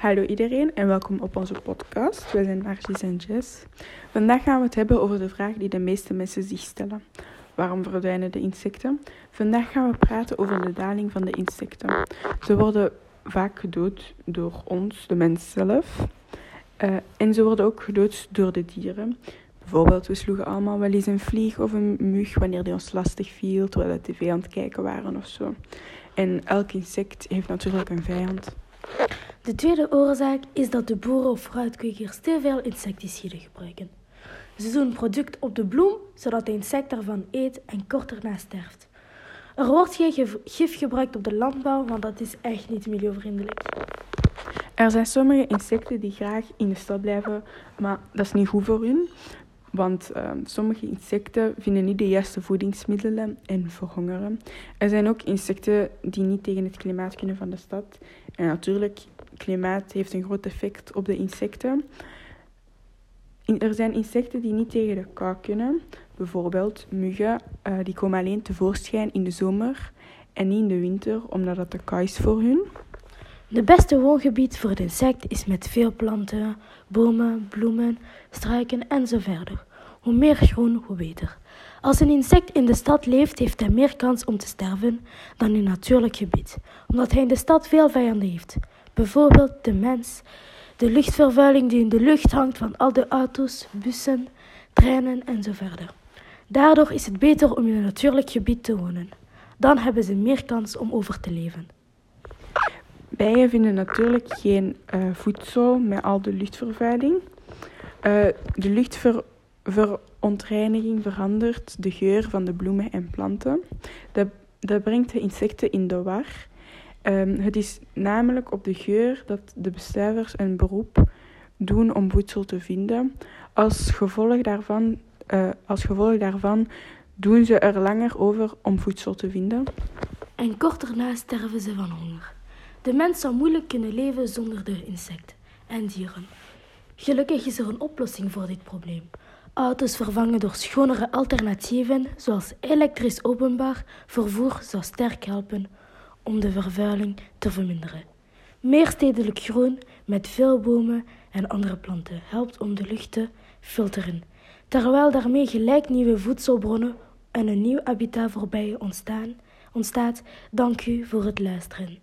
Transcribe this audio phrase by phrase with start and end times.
[0.00, 2.32] Hallo iedereen en welkom op onze podcast.
[2.32, 3.62] Wij zijn Margis en Jess.
[4.10, 7.02] Vandaag gaan we het hebben over de vraag die de meeste mensen zich stellen.
[7.54, 9.00] Waarom verdwijnen de insecten?
[9.30, 12.06] Vandaag gaan we praten over de daling van de insecten.
[12.40, 12.92] Ze worden
[13.24, 16.06] vaak gedood door ons, de mens zelf.
[16.84, 19.18] Uh, en ze worden ook gedood door de dieren.
[19.58, 23.30] Bijvoorbeeld, we sloegen allemaal wel eens een vlieg of een mug wanneer die ons lastig
[23.30, 25.54] viel terwijl we tv aan het kijken waren of zo.
[26.14, 28.56] En elk insect heeft natuurlijk een vijand.
[29.42, 33.90] De tweede oorzaak is dat de boeren of fruitkwekers te veel insecticiden gebruiken.
[34.58, 38.88] Ze doen product op de bloem zodat de insect ervan eet en kort erna sterft.
[39.56, 43.62] Er wordt geen gif gebruikt op de landbouw, want dat is echt niet milieuvriendelijk.
[44.74, 47.44] Er zijn sommige insecten die graag in de stad blijven,
[47.78, 49.08] maar dat is niet goed voor hun.
[49.70, 54.40] Want uh, sommige insecten vinden niet de juiste voedingsmiddelen en verhongeren.
[54.78, 57.98] Er zijn ook insecten die niet tegen het klimaat kunnen van de stad.
[58.34, 59.00] En natuurlijk,
[59.44, 61.84] klimaat heeft een groot effect op de insecten.
[63.58, 65.80] Er zijn insecten die niet tegen de kou kunnen.
[66.16, 69.92] Bijvoorbeeld muggen, uh, die komen alleen tevoorschijn in de zomer
[70.32, 72.62] en niet in de winter, omdat het te koud is voor hun.
[73.48, 76.56] De beste woongebied voor het insect is met veel planten,
[76.86, 77.98] bomen, bloemen,
[78.30, 79.64] struiken en zo verder.
[80.00, 81.38] Hoe meer groen, hoe beter.
[81.80, 85.00] Als een insect in de stad leeft, heeft hij meer kans om te sterven
[85.36, 86.56] dan in natuurlijk gebied,
[86.86, 88.56] omdat hij in de stad veel vijanden heeft.
[89.00, 90.22] Bijvoorbeeld de mens,
[90.76, 94.28] de luchtvervuiling die in de lucht hangt van al de auto's, bussen,
[94.72, 95.94] treinen en zo verder.
[96.46, 99.08] Daardoor is het beter om in een natuurlijk gebied te wonen.
[99.56, 101.68] Dan hebben ze meer kans om over te leven.
[103.08, 107.14] Bijen vinden natuurlijk geen uh, voedsel met al de luchtvervuiling.
[107.14, 107.22] Uh,
[108.54, 108.70] de
[109.64, 113.60] luchtverontreiniging verandert de geur van de bloemen en planten.
[114.12, 114.26] Dat,
[114.58, 116.48] dat brengt de insecten in de war.
[117.02, 121.10] Um, het is namelijk op de geur dat de bestuivers een beroep
[121.56, 123.16] doen om voedsel te vinden.
[123.52, 126.68] Als gevolg daarvan, uh, als gevolg daarvan
[127.14, 129.64] doen ze er langer over om voedsel te vinden.
[130.34, 132.32] En kort daarna sterven ze van honger.
[132.82, 135.36] De mens zou moeilijk kunnen leven zonder de insecten
[135.66, 136.26] en dieren.
[136.94, 139.10] Gelukkig is er een oplossing voor dit probleem.
[139.52, 145.66] Auto's vervangen door schonere alternatieven, zoals elektrisch openbaar vervoer, zou sterk helpen
[146.22, 148.02] om de vervuiling te verminderen.
[148.60, 153.28] Meer stedelijk groen met veel bomen en andere planten helpt om de lucht te
[153.60, 154.22] filteren,
[154.68, 156.96] terwijl daarmee gelijk nieuwe voedselbronnen
[157.30, 159.34] en een nieuw habitat voorbij ontstaan,
[159.72, 160.22] ontstaat.
[160.50, 161.98] Dank u voor het luisteren.